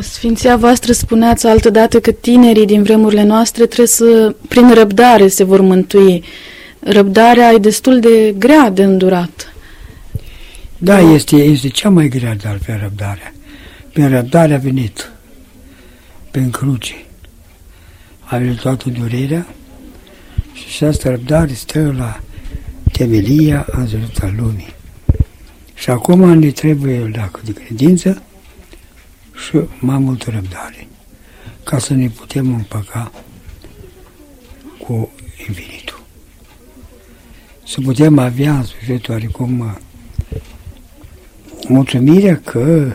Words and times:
Sfinția 0.00 0.56
voastră 0.56 0.92
spuneați 0.92 1.46
altădată 1.46 2.00
că 2.00 2.10
tinerii 2.10 2.66
din 2.66 2.82
vremurile 2.82 3.22
noastre 3.22 3.66
trebuie 3.66 3.86
să, 3.86 4.34
prin 4.48 4.74
răbdare, 4.74 5.28
se 5.28 5.44
vor 5.44 5.60
mântui. 5.60 6.24
Răbdarea 6.78 7.52
e 7.52 7.58
destul 7.58 8.00
de 8.00 8.34
grea 8.38 8.70
de 8.70 8.82
îndurat. 8.82 9.54
Da, 10.78 11.00
este, 11.00 11.36
este 11.36 11.68
cea 11.68 11.88
mai 11.88 12.08
grea 12.08 12.34
de 12.34 12.48
altfel 12.48 12.78
răbdarea. 12.82 13.34
Prin 13.92 14.08
răbdare 14.08 14.54
a 14.54 14.58
venit, 14.58 15.10
prin 16.30 16.50
cruce. 16.50 16.94
A 18.20 18.36
venit 18.36 18.60
toată 18.60 18.88
durerea 18.88 19.46
și 20.68 20.84
asta 20.84 21.10
răbdare 21.10 21.52
stă 21.52 21.94
la 21.98 22.20
temelia 22.92 23.66
înzălută 23.70 24.34
lumii. 24.36 24.74
Și 25.74 25.90
acum 25.90 26.38
ne 26.38 26.50
trebuie, 26.50 27.10
dacă 27.12 27.40
de 27.44 27.52
credință, 27.52 28.22
și 29.34 29.60
mai 29.78 29.98
multă 29.98 30.30
răbdare, 30.30 30.88
ca 31.64 31.78
să 31.78 31.94
ne 31.94 32.08
putem 32.08 32.54
împăca 32.54 33.12
cu 34.78 35.12
infinitul. 35.48 36.02
Să 37.66 37.80
putem 37.80 38.18
avea 38.18 38.56
în 38.56 38.64
sfârșitul 38.64 39.14
oarecum 39.14 39.78
mulțumirea 41.68 42.40
că 42.44 42.92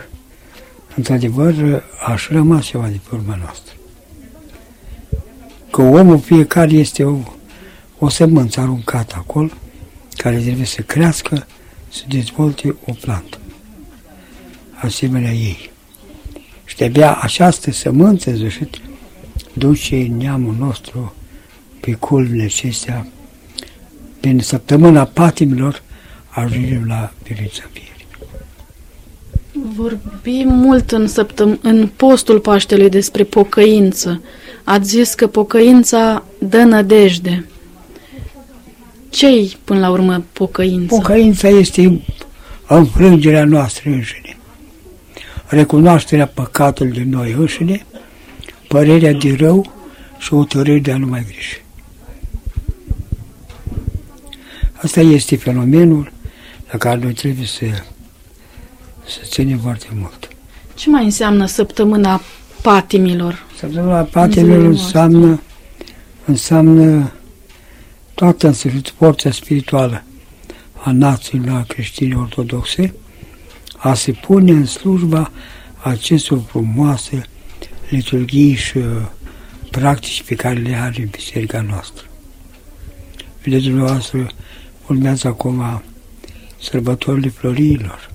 într-adevăr 0.96 1.84
aș 2.06 2.28
rămas 2.30 2.66
ceva 2.66 2.88
de 2.88 3.00
pe 3.10 3.16
urma 3.16 3.36
noastră. 3.36 3.74
Că 5.72 5.82
omul 5.82 6.20
fiecare 6.20 6.72
este 6.72 7.04
o, 7.04 7.18
o 7.98 8.10
sămânță 8.10 8.60
aruncată 8.60 9.16
acolo, 9.18 9.50
care 10.18 10.38
trebuie 10.38 10.66
să 10.66 10.82
crească, 10.82 11.48
să 11.90 12.04
dezvolte 12.08 12.76
o 12.86 12.92
plantă, 12.92 13.38
asemenea 14.82 15.32
ei. 15.32 15.72
Și 16.80 16.86
de-abia 16.86 17.18
această 17.22 17.72
sămânță, 17.72 18.32
zășit, 18.32 18.78
duce 19.54 20.12
neamul 20.18 20.56
nostru 20.60 21.14
pe 21.80 21.92
culmile 21.92 22.44
acestea, 22.44 23.08
prin 24.20 24.40
săptămâna 24.40 25.04
patimilor, 25.04 25.82
ajungem 26.30 26.84
la 26.88 27.12
viața 27.24 27.64
vierii. 27.74 28.08
Vorbim 29.76 30.48
mult 30.48 30.92
în, 30.92 31.08
săptăm- 31.08 31.60
în 31.62 31.90
postul 31.96 32.40
Paștelui 32.40 32.90
despre 32.90 33.24
pocăință. 33.24 34.22
Ați 34.64 34.90
zis 34.90 35.14
că 35.14 35.28
pocăința 35.28 36.24
dă 36.38 36.64
nădejde. 36.64 37.46
Ce-i, 39.10 39.58
până 39.64 39.80
la 39.80 39.90
urmă, 39.90 40.24
pocăința? 40.34 40.96
Pocăința 40.96 41.48
este 41.48 42.02
înfrângerea 42.68 43.46
noastră 43.46 43.90
înșine 43.90 44.29
recunoașterea 45.50 46.28
păcatului 46.28 46.92
de 46.92 47.04
noi 47.04 47.32
înșine, 47.32 47.86
părerea 48.68 49.14
de 49.14 49.36
rău 49.38 49.74
și 50.18 50.30
hotărârea 50.30 50.82
de 50.82 50.92
a 50.92 50.98
nu 50.98 51.08
mai 51.08 51.24
greși. 51.24 51.64
Asta 54.74 55.02
este 55.02 55.36
fenomenul 55.36 56.12
la 56.72 56.78
care 56.78 57.00
noi 57.00 57.14
trebuie 57.14 57.46
să, 57.46 57.66
să 59.06 59.20
ținem 59.24 59.58
foarte 59.58 59.88
mult. 59.94 60.28
Ce 60.76 60.90
mai 60.90 61.04
înseamnă 61.04 61.46
săptămâna 61.46 62.22
patimilor? 62.62 63.46
Săptămâna 63.58 64.02
patimilor 64.02 64.66
înseamnă, 64.66 65.42
înseamnă 66.26 67.12
toată 68.14 68.48
însășit 68.48 68.94
forța 68.98 69.32
spirituală 69.32 70.04
a 70.84 70.92
națiilor 70.92 71.64
creștine 71.68 72.16
ortodoxe, 72.16 72.94
a 73.82 73.94
se 73.94 74.12
pune 74.12 74.52
în 74.52 74.66
slujba 74.66 75.32
acestor 75.82 76.42
frumoase 76.48 77.24
liturghii 77.90 78.54
și 78.54 78.78
uh, 78.78 78.86
practici 79.72 80.24
pe 80.24 80.36
care 80.36 80.60
le 80.60 80.76
are 80.76 81.02
în 81.02 81.08
biserica 81.12 81.62
noastră. 81.62 82.08
Vedeți 83.44 83.64
dumneavoastră, 83.64 84.28
urmează 84.88 85.28
acum 85.28 85.84
sărbătorile 86.62 87.30
florilor, 87.30 88.12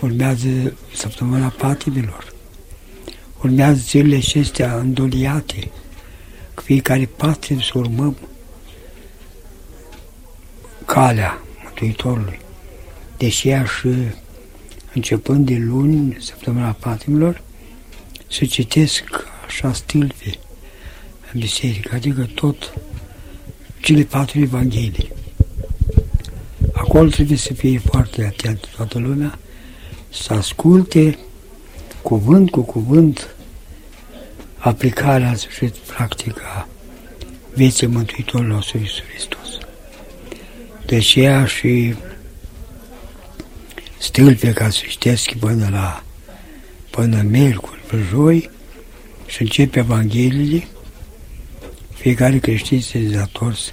urmează 0.00 0.48
săptămâna 0.94 1.48
patimilor, 1.48 2.32
urmează 3.42 3.80
zilele 3.80 4.16
acestea 4.16 4.76
îndoliate, 4.76 5.70
fiecare 6.54 7.08
patim 7.16 7.60
să 7.60 7.70
urmăm 7.74 8.16
calea 10.84 11.42
Mântuitorului 11.64 12.41
deși 13.22 13.48
și 13.48 13.88
începând 14.94 15.46
de 15.46 15.56
luni, 15.56 16.16
săptămâna 16.20 16.76
patimilor, 16.80 17.42
să 18.30 18.44
citesc 18.44 19.04
așa 19.46 19.72
stilfe 19.72 20.38
în 21.32 21.40
biserică, 21.40 21.94
adică 21.94 22.28
tot 22.34 22.74
cele 23.80 24.02
patru 24.02 24.40
evanghelii. 24.40 25.12
Acolo 26.72 27.08
trebuie 27.08 27.36
să 27.38 27.54
fie 27.54 27.78
foarte 27.78 28.24
atent 28.24 28.66
toată 28.76 28.98
lumea, 28.98 29.38
să 30.10 30.32
asculte 30.32 31.18
cuvânt 32.02 32.50
cu 32.50 32.60
cuvânt 32.60 33.34
aplicarea 34.56 35.28
în 35.28 35.36
sfârșit 35.36 35.74
practică 35.74 36.42
a 36.56 36.68
vieții 37.54 37.86
Mântuitorului 37.86 38.52
nostru 38.52 38.78
Iisus 38.78 39.02
Hristos. 39.02 39.58
De 40.86 40.96
aceea 40.96 41.46
și 41.46 41.94
stâlpe 44.02 44.52
ca 44.52 44.70
să 44.70 44.82
ștesc 44.86 45.32
până 45.32 45.68
la 45.70 46.04
până 46.90 47.22
miercuri, 47.28 47.80
pe 47.86 47.96
joi 48.10 48.50
și 49.26 49.42
începe 49.42 49.78
Evangheliile, 49.78 50.66
fiecare 51.94 52.38
creștin 52.38 52.80
se 52.80 52.98
dezators, 52.98 53.68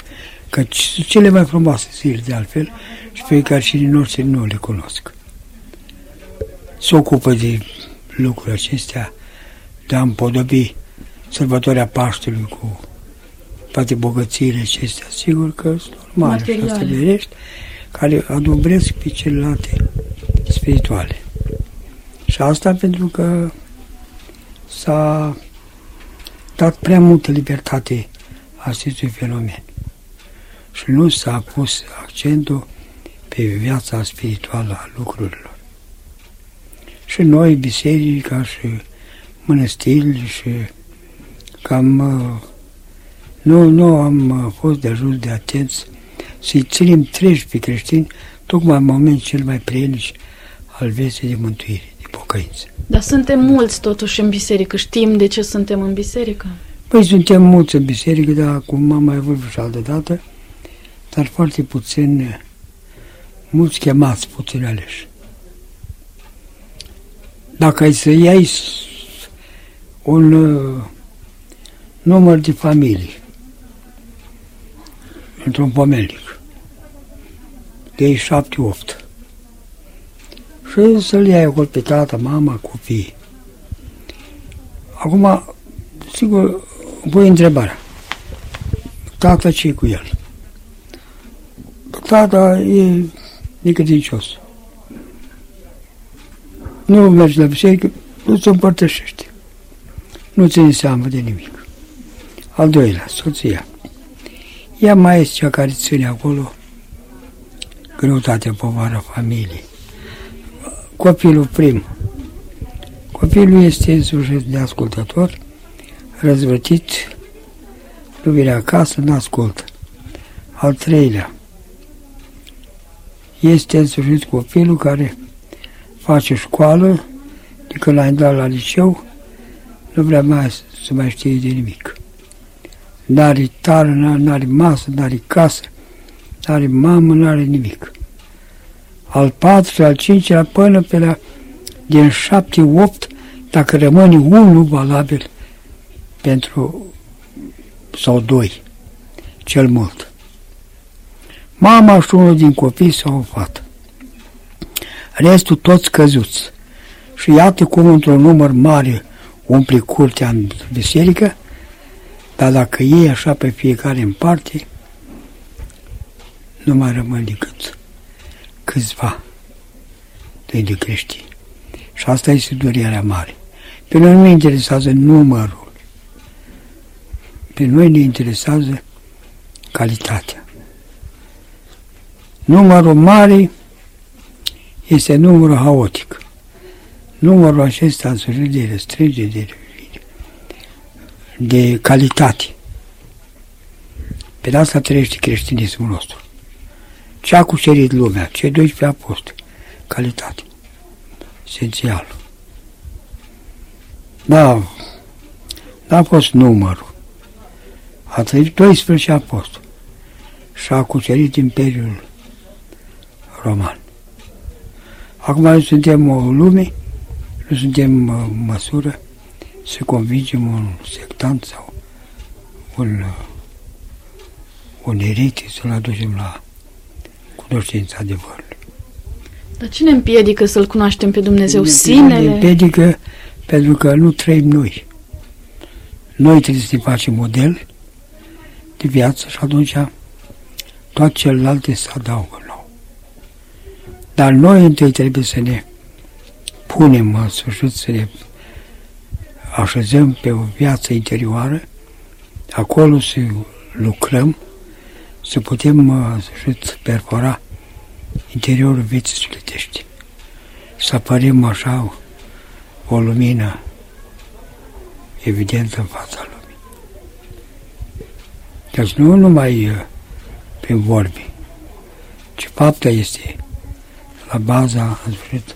că 0.49 0.63
cele 1.07 1.29
mai 1.29 1.45
frumoase 1.45 1.87
zile 1.93 2.21
de 2.25 2.33
altfel 2.33 2.71
și 3.11 3.23
fiecare 3.27 3.61
și 3.61 3.77
din 3.77 3.91
noștri 3.91 4.23
nu 4.23 4.45
le 4.45 4.55
cunosc. 4.55 5.13
Se 6.79 6.95
ocupă 6.95 7.33
de 7.33 7.59
lucrurile 8.07 8.53
acestea, 8.53 9.13
de 9.87 9.95
a 9.95 10.01
împodobi 10.01 10.75
sărbătoarea 11.29 11.87
Paștelui 11.87 12.47
cu 12.59 12.79
toate 13.71 13.95
bogățiile 13.95 14.59
acestea, 14.59 15.05
sigur 15.09 15.53
că 15.53 15.75
sunt 15.77 15.97
normale 16.13 16.43
și 16.43 16.59
asta 16.69 16.85
care 17.91 18.25
adubresc 18.27 18.91
pe 18.91 19.09
celelalte 19.09 19.89
spirituale. 20.49 21.15
Și 22.25 22.41
asta 22.41 22.73
pentru 22.73 23.07
că 23.07 23.51
s-a 24.69 25.35
dat 26.55 26.75
prea 26.75 26.99
multă 26.99 27.31
libertate 27.31 28.07
acestui 28.57 29.07
fenomen. 29.07 29.63
Și 30.71 30.83
nu 30.87 31.09
s-a 31.09 31.43
pus 31.53 31.83
accentul 32.01 32.67
pe 33.27 33.43
viața 33.43 34.03
spirituală 34.03 34.73
a 34.73 34.89
lucrurilor. 34.97 35.57
Și 37.05 37.21
noi, 37.21 37.55
biserica 37.55 38.43
și 38.43 38.81
mănăstirile 39.45 40.25
și 40.25 40.49
cam 41.61 41.85
nu, 43.41 43.69
nu 43.69 43.95
am 43.95 44.53
fost 44.59 44.79
de 44.79 44.87
ajuns 44.87 45.17
de 45.17 45.29
atenți 45.29 45.85
să-i 46.39 46.61
ținem 46.61 47.03
treji 47.03 47.47
pe 47.47 47.57
creștini 47.57 48.07
tocmai 48.45 48.77
în 48.77 48.83
momentul 48.83 49.23
cel 49.23 49.43
mai 49.43 49.59
prienici 49.59 50.13
al 50.79 50.89
vieții 50.89 51.27
de 51.27 51.35
mântuire, 51.39 51.93
de 52.01 52.07
pocăință. 52.11 52.65
Dar 52.85 53.01
suntem 53.01 53.39
mulți 53.39 53.81
totuși 53.81 54.19
în 54.19 54.29
biserică. 54.29 54.77
Știm 54.77 55.17
de 55.17 55.27
ce 55.27 55.41
suntem 55.41 55.81
în 55.81 55.93
biserică? 55.93 56.45
Păi 56.87 57.03
suntem 57.03 57.41
mulți 57.41 57.75
în 57.75 57.85
biserică, 57.85 58.31
dar 58.31 58.61
cum 58.61 58.91
am 58.91 59.03
mai 59.03 59.15
avut 59.15 59.37
și 59.51 59.59
altă 59.59 59.79
dată, 59.79 60.21
dar 61.15 61.25
foarte 61.25 61.61
puțin, 61.61 62.39
mulți 63.49 63.79
chemați, 63.79 64.27
puțin 64.27 64.65
aleși. 64.65 65.07
Dacă 67.57 67.83
ai 67.83 67.93
să 67.93 68.09
iei 68.09 68.49
un 70.03 70.31
uh, 70.33 70.83
număr 72.01 72.37
de 72.37 72.51
familii 72.51 73.17
într-un 75.45 75.69
pomelnic, 75.69 76.39
de 77.95 78.05
ei 78.05 78.15
șapte, 78.15 78.61
opt, 78.61 78.98
și 80.79 81.07
să-l 81.07 81.27
iei 81.27 81.43
acolo 81.43 81.65
pe 81.65 81.79
tata, 81.79 82.17
mama, 82.17 82.55
copii. 82.55 83.13
Acum, 84.93 85.43
sigur, 86.13 86.61
voi 87.05 87.27
întrebarea. 87.27 87.77
Tata 89.17 89.51
ce 89.51 89.73
cu 89.73 89.87
el? 89.87 90.11
Tata 92.07 92.59
e 92.59 93.03
necredincios. 93.59 94.25
Nu 96.85 97.09
mergi 97.09 97.39
la 97.39 97.45
biserică, 97.45 97.91
nu 98.25 98.37
ți 98.37 98.47
împărtășește. 98.47 99.25
Nu 100.33 100.47
ține 100.47 100.71
seamă 100.71 101.07
de 101.07 101.19
nimic. 101.19 101.65
Al 102.49 102.69
doilea, 102.69 103.05
soția. 103.07 103.65
Ea 104.79 104.95
mai 104.95 105.21
este 105.21 105.35
cea 105.35 105.49
care 105.49 105.71
ține 105.71 106.07
acolo 106.07 106.53
greutatea, 107.97 108.53
povara 108.53 108.99
familiei 108.99 109.63
copilul 110.99 111.45
prim, 111.45 111.83
Copilul 113.11 113.63
este 113.63 113.93
însușit 113.93 114.41
de 114.41 114.57
ascultător, 114.57 115.37
răzvătit, 116.21 116.89
nu 118.23 118.31
vine 118.31 118.51
acasă, 118.51 119.01
nu 119.01 119.13
ascultă. 119.13 119.63
Al 120.51 120.73
treilea, 120.73 121.31
este 123.39 123.77
însușit 123.77 124.23
copilul 124.23 124.77
care 124.77 125.17
face 125.97 126.35
școală, 126.35 127.03
de 127.67 127.77
când 127.79 127.97
l-a 127.97 128.05
intrat 128.05 128.35
la 128.35 128.45
liceu, 128.45 129.03
nu 129.93 130.03
vrea 130.03 130.21
mai 130.21 130.49
să 130.85 130.93
mai 130.93 131.09
știe 131.09 131.35
de 131.35 131.47
nimic. 131.47 131.95
N-are 133.05 133.51
tară, 133.61 133.89
n-are 134.17 134.45
masă, 134.45 134.89
n-are 134.95 135.21
casă, 135.27 135.63
n-are 136.47 136.67
mamă, 136.67 137.13
n-are 137.13 137.43
nimic. 137.43 137.91
Al 139.09 139.29
patru, 139.29 139.83
al 139.83 139.95
cincilea, 139.95 140.43
până 140.43 140.81
pe 140.81 140.99
la 140.99 141.17
din 141.85 142.09
șapte, 142.09 142.61
opt, 142.61 143.07
dacă 143.49 143.77
rămâne 143.77 144.17
unul 144.17 144.63
valabil 144.63 145.29
pentru 146.21 146.85
sau 148.01 148.19
doi, 148.19 148.61
cel 149.37 149.67
mult. 149.67 150.11
Mama 151.57 151.99
și 151.99 152.15
unul 152.15 152.37
din 152.37 152.53
copii 152.53 152.91
sau 152.91 153.17
o 153.17 153.21
fată. 153.21 153.61
Restul 155.11 155.55
toți 155.55 155.91
căzuți. 155.91 156.51
Și 157.15 157.31
iată 157.31 157.65
cum 157.65 157.85
într-un 157.85 158.21
număr 158.21 158.51
mare 158.51 159.05
umple 159.45 159.79
curtea 159.79 160.29
în 160.29 160.47
biserică, 160.73 161.35
dar 162.35 162.51
dacă 162.51 162.83
ei 162.83 163.09
așa 163.09 163.33
pe 163.33 163.49
fiecare 163.49 164.01
în 164.01 164.11
parte, 164.11 164.67
nu 166.63 166.75
mai 166.75 166.91
rămân 166.91 167.23
decât 167.23 167.77
câțiva 168.69 169.19
de 170.45 170.75
creștini. 170.79 171.27
Și 171.93 172.05
asta 172.05 172.31
este 172.31 172.55
durerea 172.55 173.01
mare. 173.01 173.35
Pe 173.87 173.97
noi 173.97 174.13
nu 174.13 174.21
ne 174.21 174.29
interesează 174.29 174.91
numărul. 174.91 175.71
Pe 177.53 177.65
noi 177.65 177.89
ne 177.89 177.99
interesează 177.99 178.83
calitatea. 179.71 180.45
Numărul 182.45 182.93
mare 182.93 183.49
este 184.87 185.15
numărul 185.15 185.55
haotic. 185.55 186.21
Numărul 187.19 187.61
acesta 187.61 188.09
însușit 188.09 188.51
de 188.51 188.67
restrângere, 188.71 189.27
de, 189.27 189.47
de 191.37 191.79
calitate. 191.81 192.45
Pe 194.41 194.57
asta 194.57 194.79
trăiește 194.79 195.15
creștinismul 195.15 195.89
nostru. 195.89 196.18
Ce 197.19 197.35
a 197.35 197.43
cucerit 197.43 197.91
lumea? 197.91 198.25
Ce 198.25 198.49
12 198.49 198.85
apostoli? 198.85 199.35
Calitate. 199.87 200.43
Esențial. 201.47 202.15
Da, 204.25 204.63
n-a 205.87 206.03
fost 206.03 206.31
numărul. 206.31 206.93
A 208.03 208.23
trăit 208.23 208.55
12 208.55 209.11
apostoli 209.11 209.65
și 210.53 210.73
a 210.73 210.83
cucerit 210.83 211.35
Imperiul 211.35 212.03
Roman. 213.43 213.79
Acum 215.17 215.41
noi 215.41 215.63
suntem 215.63 216.09
o 216.09 216.31
lume, 216.31 216.73
nu 217.47 217.57
suntem 217.57 218.09
în 218.09 218.43
măsură 218.45 218.99
să 219.65 219.83
convingem 219.83 220.47
un 220.47 220.67
sectant 220.91 221.43
sau 221.43 221.73
un, 222.77 223.03
un 224.83 224.99
erite 224.99 225.43
să-l 225.49 225.71
aducem 225.71 226.15
la 226.15 226.41
cunoștința 227.49 227.97
adevărului. 227.99 228.57
Dar 229.57 229.69
cine 229.69 229.91
împiedică 229.91 230.45
să-L 230.45 230.67
cunoaștem 230.67 231.11
pe 231.11 231.19
Dumnezeu? 231.19 231.63
Ne 231.63 231.69
Sinele? 231.69 232.27
împiedică 232.27 232.97
pentru 233.45 233.73
că 233.73 233.95
nu 233.95 234.11
trăim 234.11 234.47
noi. 234.47 234.85
Noi 236.15 236.41
trebuie 236.41 236.63
să 236.63 236.75
ne 236.75 236.81
facem 236.81 237.13
model 237.13 237.61
de 238.77 238.87
viață 238.87 239.27
și 239.29 239.37
atunci 239.41 239.75
toate 240.93 241.13
celelalte 241.13 241.73
se 241.73 241.89
adaugă 241.95 242.43
nou. 242.47 242.69
Dar 244.15 244.31
noi 244.31 244.65
întâi 244.65 244.91
trebuie 244.91 245.23
să 245.23 245.39
ne 245.39 245.63
punem 246.67 247.15
în 247.15 247.29
sfârșit, 247.29 247.71
să 247.71 247.91
ne 247.91 248.07
așezăm 249.55 250.17
pe 250.21 250.31
o 250.31 250.43
viață 250.57 250.93
interioară, 250.93 251.61
acolo 252.51 252.99
să 252.99 253.19
lucrăm, 253.71 254.37
să 255.29 255.39
putem 255.39 255.89
în 255.89 256.21
sfârșit 256.21 256.79
perfora 256.83 257.41
interiorul 258.33 258.81
vieții 258.81 259.15
sufletești. 259.15 259.85
Să 260.79 260.95
apărem 260.95 261.43
așa 261.43 261.93
o 262.87 262.99
lumină 262.99 263.59
evidentă 265.23 265.79
în 265.79 265.85
fața 265.85 266.27
lumii. 266.31 266.57
Deci 268.71 268.93
nu 268.93 269.15
numai 269.15 269.65
uh, 269.65 269.85
prin 270.59 270.81
vorbi, 270.81 271.29
ci 272.35 272.49
fapta 272.53 272.89
este 272.89 273.35
la 274.31 274.37
baza, 274.37 274.99
în 275.05 275.11
sfârșit, 275.11 275.55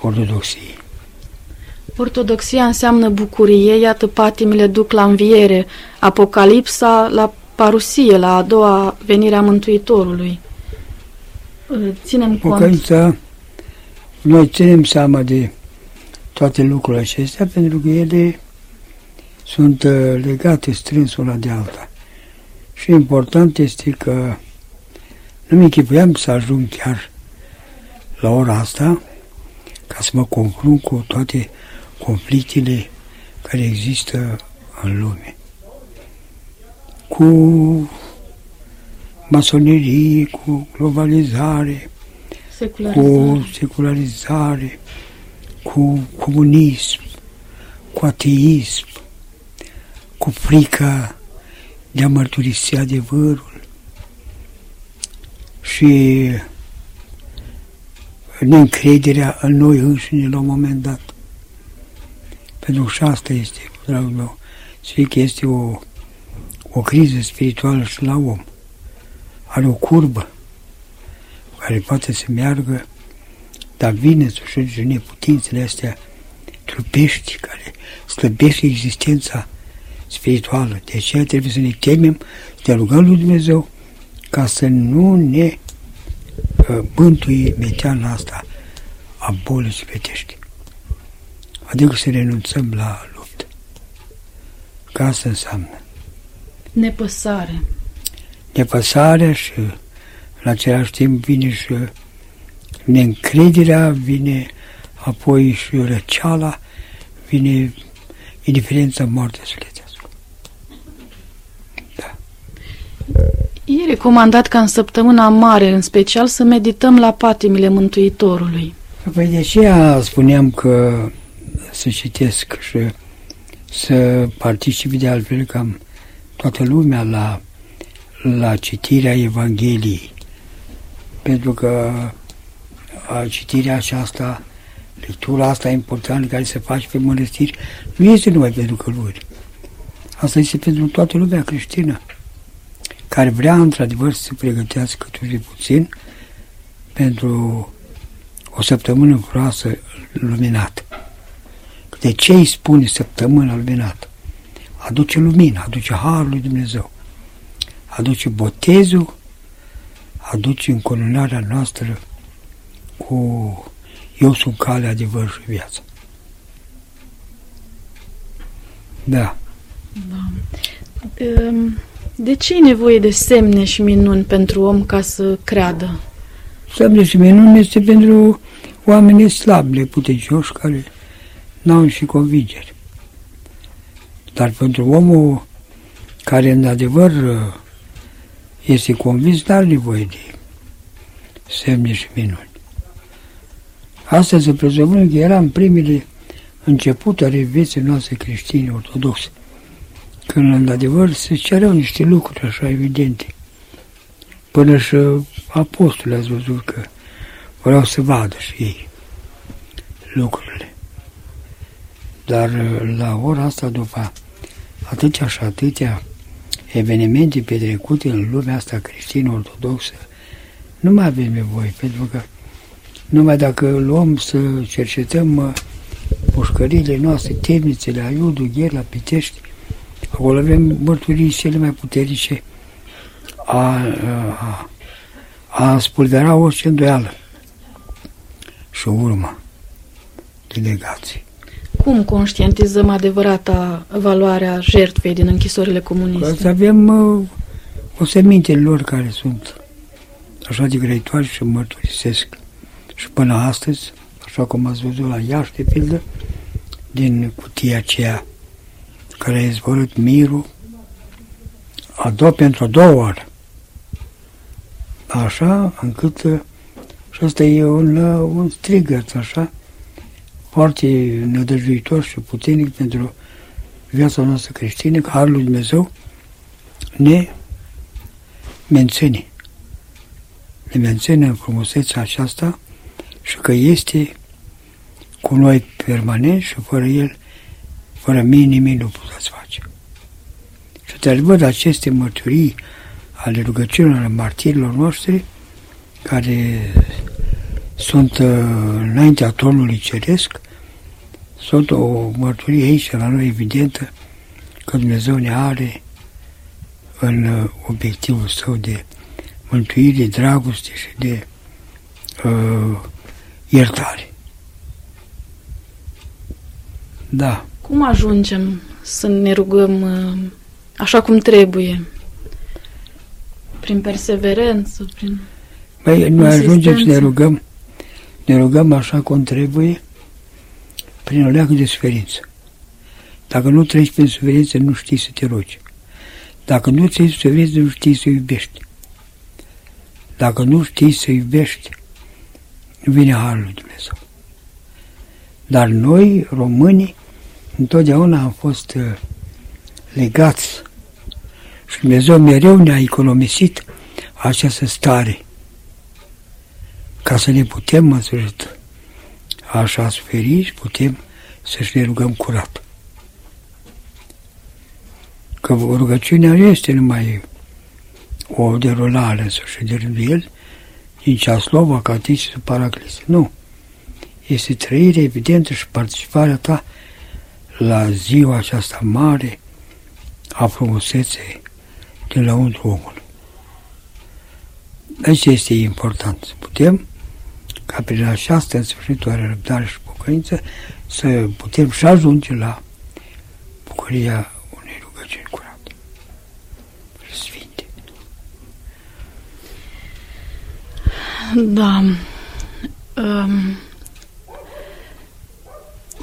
ortodoxiei. 0.00 0.78
Ortodoxia 1.96 2.64
înseamnă 2.64 3.08
bucurie, 3.08 3.76
iată 3.76 4.06
patimile 4.06 4.66
duc 4.66 4.92
la 4.92 5.04
înviere, 5.04 5.66
Apocalipsa 5.98 7.08
la 7.12 7.34
parusie, 7.56 8.16
la 8.16 8.36
a 8.36 8.42
doua 8.42 8.96
venire 9.06 9.34
a 9.34 9.40
Mântuitorului. 9.40 10.40
Ținem 12.04 12.38
cont. 12.38 12.52
Pocăința, 12.54 13.16
noi 14.20 14.46
ținem 14.46 14.84
seama 14.84 15.22
de 15.22 15.50
toate 16.32 16.62
lucrurile 16.62 17.02
acestea 17.02 17.46
pentru 17.52 17.78
că 17.78 17.88
ele 17.88 18.40
sunt 19.44 19.82
uh, 19.82 19.92
legate 20.24 20.72
strâns 20.72 21.16
una 21.16 21.34
de 21.34 21.50
alta. 21.50 21.88
Și 22.74 22.90
important 22.90 23.58
este 23.58 23.90
că 23.90 24.36
nu 25.48 25.56
mi 25.56 25.64
închipuiam 25.64 26.14
să 26.14 26.30
ajung 26.30 26.68
chiar 26.68 27.10
la 28.20 28.30
ora 28.30 28.58
asta 28.58 29.02
ca 29.86 29.98
să 30.00 30.10
mă 30.12 30.24
confrunt 30.24 30.82
cu 30.82 31.04
toate 31.08 31.50
conflictele 32.04 32.90
care 33.42 33.62
există 33.62 34.36
în 34.82 35.00
lume. 35.00 35.35
Cu 37.08 37.90
masonerie, 39.28 40.26
cu 40.26 40.68
globalizare, 40.76 41.90
secularizare. 42.56 43.08
cu 43.08 43.46
secularizare, 43.52 44.78
cu 45.62 46.08
comunism, 46.18 47.00
cu 47.92 48.06
ateism, 48.06 48.86
cu 50.18 50.30
frica 50.30 51.16
de 51.90 52.04
a 52.04 52.08
mărturisi 52.08 52.76
adevărul 52.76 53.60
și 55.60 56.30
neîncrederea 58.40 59.38
în 59.40 59.56
noi 59.56 59.78
înșine 59.78 60.28
la 60.28 60.38
un 60.38 60.46
moment 60.46 60.82
dat. 60.82 61.00
Pentru 62.58 62.84
că 62.84 62.90
și 62.90 63.02
asta 63.02 63.32
este, 63.32 63.60
dragul 63.86 64.10
meu, 64.10 64.38
să 64.80 64.90
fie 64.94 65.04
că 65.04 65.20
este 65.20 65.46
o, 65.46 65.78
o 66.78 66.80
criză 66.80 67.20
spirituală 67.20 67.84
și 67.84 68.02
la 68.02 68.14
om. 68.14 68.44
Are 69.44 69.66
o 69.66 69.72
curbă 69.72 70.28
care 71.58 71.78
poate 71.78 72.12
să 72.12 72.24
meargă, 72.28 72.86
dar 73.76 73.92
vine 73.92 74.28
să 74.28 74.40
și 74.66 74.82
neputințele 74.82 75.62
astea 75.62 75.96
trupești, 76.64 77.36
care 77.36 77.72
slăbește 78.08 78.66
existența 78.66 79.48
spirituală. 80.06 80.80
De 80.84 80.92
aceea 80.96 81.24
trebuie 81.24 81.52
să 81.52 81.58
ne 81.58 81.76
temem, 81.78 82.18
să 82.54 82.70
ne 82.70 82.74
rugăm 82.74 83.06
lui 83.06 83.16
Dumnezeu 83.16 83.68
ca 84.30 84.46
să 84.46 84.66
nu 84.66 85.14
ne 85.14 85.58
uh, 86.68 86.78
bântui 86.94 87.54
meteana 87.58 88.12
asta 88.12 88.44
a 89.16 89.34
bolii 89.44 89.72
sufletești. 89.72 90.38
Adică 91.64 91.94
să 91.94 92.10
renunțăm 92.10 92.72
la 92.74 93.00
luptă. 93.14 93.46
Ca 94.92 95.06
asta 95.06 95.28
înseamnă. 95.28 95.80
Nepăsare. 96.76 97.62
Nepăsarea 98.52 99.32
și 99.32 99.52
în 100.42 100.50
același 100.50 100.90
timp 100.90 101.24
vine 101.24 101.50
și 101.50 101.74
neîncrederea, 102.84 103.90
vine 103.90 104.46
apoi 104.94 105.52
și 105.52 105.76
răceala, 105.76 106.60
vine 107.28 107.74
indiferența 108.42 109.04
moartea 109.04 109.42
sufletească. 109.44 110.08
Da. 111.96 112.16
E 113.64 113.86
recomandat 113.88 114.46
ca 114.46 114.58
în 114.58 114.66
săptămâna 114.66 115.28
mare, 115.28 115.68
în 115.68 115.80
special, 115.80 116.26
să 116.26 116.42
medităm 116.42 116.98
la 116.98 117.12
patimile 117.12 117.68
Mântuitorului. 117.68 118.74
Păi 119.12 119.26
de 119.26 119.36
aceea 119.36 120.00
spuneam 120.00 120.50
că 120.50 121.08
să 121.72 121.88
citesc 121.88 122.60
și 122.60 122.78
să 123.70 124.28
participi 124.38 124.96
de 124.96 125.08
altfel 125.08 125.44
cam 125.44 125.80
toată 126.36 126.62
lumea 126.64 127.02
la, 127.02 127.40
la 128.22 128.56
citirea 128.56 129.14
Evangheliei. 129.16 130.12
Pentru 131.22 131.52
că 131.52 131.92
a, 133.08 133.26
citirea 133.28 133.76
aceasta 133.76 134.42
Lectura 135.00 135.48
asta 135.48 135.68
importantă 135.68 136.26
care 136.26 136.42
se 136.42 136.58
face 136.58 136.88
pe 136.90 136.98
mănăstiri 136.98 137.58
nu 137.96 138.12
este 138.12 138.30
numai 138.30 138.50
pentru 138.50 138.76
călugări. 138.76 139.26
Asta 140.16 140.38
este 140.38 140.56
pentru 140.56 140.86
toată 140.86 141.16
lumea 141.16 141.42
creștină 141.42 142.00
care 143.08 143.30
vrea 143.30 143.54
într-adevăr 143.54 144.12
să 144.12 144.22
se 144.22 144.34
pregătească 144.34 145.06
cât 145.10 145.28
de 145.28 145.38
puțin 145.38 145.88
pentru 146.92 147.72
o 148.50 148.62
săptămână 148.62 149.20
groasă 149.30 149.78
luminată. 150.12 150.82
De 152.00 152.12
ce 152.12 152.32
îi 152.32 152.44
spune 152.44 152.86
săptămână 152.86 153.54
luminată? 153.54 154.05
Aduce 154.88 155.18
lumină, 155.18 155.62
aduce 155.64 155.94
Harul 155.94 156.28
lui 156.28 156.40
Dumnezeu, 156.40 156.90
aduce 157.86 158.28
botezul, 158.28 159.14
aduce 160.16 160.70
încolunarea 160.70 161.44
noastră 161.48 161.98
cu 162.96 163.72
eu 164.18 164.34
sunt 164.34 164.56
calea, 164.56 164.90
adevăr 164.90 165.28
și 165.28 165.50
viață. 165.50 165.80
Da. 169.04 169.36
da. 170.08 170.16
Um 171.48 171.78
de 172.18 172.34
ce 172.34 172.54
e 172.54 172.58
nevoie 172.58 172.98
de 172.98 173.10
semne 173.10 173.64
și 173.64 173.82
minuni 173.82 174.22
pentru 174.22 174.62
om 174.62 174.84
ca 174.84 175.00
să 175.00 175.38
creadă? 175.44 176.00
Semne 176.74 177.04
și 177.04 177.16
minuni 177.16 177.58
este 177.58 177.80
pentru 177.80 178.40
oamenii 178.84 179.28
slabi, 179.28 179.84
putericioși, 179.84 180.52
care 180.52 180.84
n-au 181.62 181.86
și 181.86 182.04
convingeri. 182.04 182.75
Dar 184.36 184.50
pentru 184.50 184.88
omul 184.88 185.46
care 186.24 186.50
în 186.50 186.64
adevăr 186.64 187.12
este 188.64 188.92
convins, 188.92 189.44
n-are 189.44 189.64
nevoie 189.64 190.04
de 190.04 190.38
semne 191.48 191.92
și 191.92 192.06
minuni. 192.14 192.50
Asta 194.04 194.40
se 194.40 194.54
presupune 194.54 195.06
că 195.06 195.16
era 195.16 195.38
în 195.38 195.48
primele 195.48 196.06
început 196.64 197.20
ale 197.20 197.38
vieții 197.38 197.80
noastre 197.80 198.14
creștine 198.14 198.70
ortodoxe 198.70 199.28
când 200.26 200.54
în 200.54 200.68
adevăr 200.68 201.12
se 201.12 201.34
cereau 201.34 201.72
niște 201.72 202.02
lucruri 202.02 202.40
așa 202.40 202.68
evidente. 202.68 203.26
Până 204.50 204.76
și 204.76 204.96
apostolii 205.48 206.18
ați 206.18 206.28
văzut 206.28 206.64
că 206.64 206.82
vreau 207.62 207.84
să 207.84 208.00
vadă 208.00 208.36
și 208.38 208.62
ei 208.62 208.88
lucrurile. 210.14 210.74
Dar 212.26 212.50
la 212.96 213.20
ora 213.22 213.42
asta, 213.42 213.68
după 213.68 214.12
atâtea 214.90 215.26
și 215.26 215.38
atâtea 215.40 216.02
evenimente 216.72 217.40
petrecute 217.40 218.08
în 218.08 218.28
lumea 218.30 218.56
asta 218.56 218.78
creștină 218.78 219.32
ortodoxă, 219.32 219.92
nu 220.80 220.90
mai 220.90 221.06
avem 221.06 221.32
nevoie, 221.32 221.74
pentru 221.80 222.04
că 222.04 222.20
numai 223.08 223.36
dacă 223.36 223.70
luăm 223.70 224.16
să 224.16 224.38
cercetăm 224.68 225.54
pușcările 226.32 226.96
noastre, 226.96 227.32
temnițele, 227.32 228.00
Aiudu, 228.00 228.50
Gherla, 228.54 228.80
Pitești, 228.80 229.40
Acolo 230.10 230.38
avem 230.38 230.78
mărturii 230.82 231.28
cele 231.28 231.56
mai 231.56 231.70
puternice 231.70 232.42
a, 233.46 233.80
a, 234.38 234.70
a 235.48 235.78
spulvera 235.78 236.34
orice 236.34 236.68
îndoială 236.68 237.10
și 238.70 238.88
o 238.88 238.92
urmă 238.92 239.38
delegații. 240.48 241.24
Cum 241.86 242.04
conștientizăm 242.04 242.88
adevărata 242.88 243.86
valoarea 243.88 244.60
jertfei 244.60 245.14
din 245.14 245.26
închisorile 245.26 245.80
comuniste? 245.80 246.34
Să 246.34 246.48
avem 246.48 246.88
uh, 246.88 247.26
o 247.98 248.04
seminte 248.04 248.54
lor 248.54 248.82
care 248.82 249.08
sunt 249.10 249.60
așa 250.48 250.66
de 250.66 250.76
grăitoare 250.76 251.24
și 251.24 251.44
mărturisesc. 251.44 252.38
Și 252.94 253.10
până 253.10 253.34
astăzi, 253.34 253.92
așa 254.24 254.44
cum 254.44 254.66
ați 254.66 254.82
văzut 254.82 255.08
la 255.08 255.18
Iași, 255.28 255.52
de 255.52 255.62
pildă, 255.62 256.02
din 256.90 257.32
cutia 257.34 257.76
aceea 257.76 258.24
care 259.18 259.38
a 259.38 259.46
izvorât 259.46 259.96
mirul 259.96 260.46
a 261.96 262.10
doua 262.10 262.30
pentru 262.30 262.64
a 262.64 262.66
doua 262.66 262.92
oară. 262.92 263.26
Așa, 265.06 265.74
încât 265.80 266.18
și 267.10 267.24
asta 267.24 267.42
e 267.44 267.64
un, 267.64 267.96
un 268.16 268.48
strigăt, 268.48 269.16
așa, 269.16 269.50
foarte 270.56 271.20
nădăjduitor 271.24 272.02
și 272.02 272.20
puternic 272.20 272.68
pentru 272.74 273.14
viața 273.90 274.22
noastră 274.22 274.52
creștină, 274.52 275.00
că 275.00 275.10
Harul 275.10 275.32
lui 275.32 275.42
Dumnezeu 275.42 275.90
ne 276.96 277.28
menține. 278.66 279.26
Ne 280.72 280.80
menține 280.80 281.26
în 281.26 281.34
frumusețea 281.34 282.02
aceasta 282.02 282.58
și 283.22 283.36
că 283.38 283.52
este 283.52 284.12
cu 285.20 285.34
noi 285.34 285.64
permanent 285.84 286.42
și 286.42 286.54
fără 286.54 286.86
El 286.86 287.16
fără 287.92 288.22
mine 288.22 288.44
nimic 288.44 288.80
nu 288.80 288.86
puteți 288.86 289.30
face. 289.30 289.60
Și 290.84 290.98
te 290.98 291.14
văd 291.14 291.42
aceste 291.42 291.90
mărturii 291.90 292.54
ale 293.12 293.42
rugăciunilor 293.42 294.06
martirilor 294.06 294.74
noștri, 294.74 295.24
care 296.02 296.60
sunt 297.74 298.18
uh, 298.18 298.28
înaintea 298.78 299.30
tronului 299.30 299.78
ceresc, 299.78 300.44
sunt 301.46 301.70
o 301.70 302.10
mărturie 302.16 302.64
aici 302.64 302.90
la 302.90 303.08
noi 303.08 303.26
evidentă 303.26 303.92
că 304.64 304.76
Dumnezeu 304.76 305.16
ne 305.16 305.34
are 305.34 305.82
în 307.00 307.24
uh, 307.24 307.50
obiectivul 307.68 308.28
său 308.28 308.56
de 308.56 308.84
mântuire, 309.50 310.06
dragoste 310.06 310.70
și 310.74 310.86
de 310.98 311.26
uh, 312.24 312.78
iertare. 313.48 314.12
Da. 317.08 317.44
Cum 317.60 317.88
ajungem 317.88 318.60
să 318.82 319.06
ne 319.06 319.32
rugăm 319.32 319.82
uh, 319.82 320.18
așa 320.76 321.02
cum 321.02 321.18
trebuie? 321.18 321.82
Prin 323.60 323.80
perseverență, 323.80 324.86
prin 324.94 325.20
Băi, 325.82 326.08
noi 326.08 326.26
ajungem 326.26 326.78
să 326.78 326.84
ne 326.84 326.96
rugăm, 326.96 327.42
ne 328.24 328.36
rugăm 328.36 328.72
așa 328.72 329.00
cum 329.00 329.22
trebuie, 329.22 329.80
prin 331.06 331.26
o 331.26 331.28
leacă 331.28 331.52
de 331.52 331.64
suferință. 331.64 332.20
Dacă 333.28 333.48
nu 333.48 333.64
treci 333.64 333.90
prin 333.90 334.06
suferință, 334.06 334.58
nu 334.58 334.72
știi 334.72 334.96
să 334.96 335.08
te 335.14 335.26
rogi. 335.26 335.58
Dacă 336.44 336.70
nu 336.70 336.88
treci 336.88 337.12
suferință, 337.12 337.58
nu 337.58 337.68
știi 337.68 337.94
să 337.94 338.08
iubești. 338.08 338.60
Dacă 340.16 340.42
nu 340.42 340.62
știi 340.62 340.92
să 340.92 341.10
iubești, 341.10 341.70
nu 342.80 342.92
vine 342.92 343.12
Harul 343.12 343.42
lui 343.42 343.52
Dumnezeu. 343.52 343.92
Dar 345.46 345.66
noi, 345.66 346.26
românii, 346.30 346.94
întotdeauna 347.58 348.22
am 348.22 348.32
fost 348.32 348.74
uh, 348.74 348.82
legați 349.92 350.62
și 351.66 351.80
Dumnezeu 351.80 352.18
mereu 352.18 352.56
ne-a 352.56 352.78
economisit 352.78 353.64
această 354.14 354.66
stare 354.66 355.24
ca 357.02 357.16
să 357.16 357.30
ne 357.30 357.44
putem 357.44 357.92
în 357.92 358.00
sfârșit 358.00 358.55
așa 359.52 359.88
suferi 359.88 360.42
și 360.42 360.54
putem 360.54 360.98
să-și 361.42 361.76
ne 361.76 361.84
rugăm 361.84 362.14
curat. 362.14 362.62
Că 365.40 365.52
rugăciunea 365.52 366.32
nu 366.32 366.44
este 366.44 366.72
numai 366.72 367.22
o 368.28 368.56
derulare 368.58 369.22
în 369.22 369.28
sfârșit 369.28 369.66
de 369.66 369.74
rândul 369.74 370.10
el, 370.10 370.30
din 371.02 371.16
ceaslova, 371.16 371.80
catis 371.80 372.20
și 372.20 372.38
paraclis. 372.44 373.00
Nu. 373.04 373.30
Este 374.26 374.54
trăire 374.54 375.00
evidentă 375.00 375.52
și 375.52 375.68
participarea 375.68 376.36
ta 376.36 376.64
la 377.58 377.90
ziua 377.90 378.36
aceasta 378.36 378.78
mare 378.82 379.40
a 380.32 380.46
frumuseței 380.46 381.42
din 382.08 382.24
lăuntru 382.24 382.68
omului. 382.68 383.02
Aici 385.02 385.24
este 385.24 385.54
important 385.54 386.24
să 386.24 386.32
putem 386.38 386.86
ca 387.66 387.82
prin 387.84 388.04
această 388.04 388.56
înțelepciune, 388.56 389.26
răbdare 389.26 389.64
și 389.64 389.80
pocăință 389.80 390.40
să 390.86 391.24
putem 391.36 391.70
și 391.70 391.86
ajunge 391.86 392.34
la 392.34 392.62
bucuria 393.64 394.32
unei 394.60 394.82
rugăciuni 394.82 395.26
curate 395.30 395.74
sfinte. 397.12 397.66
Da. 401.34 401.82
Um, 402.96 403.56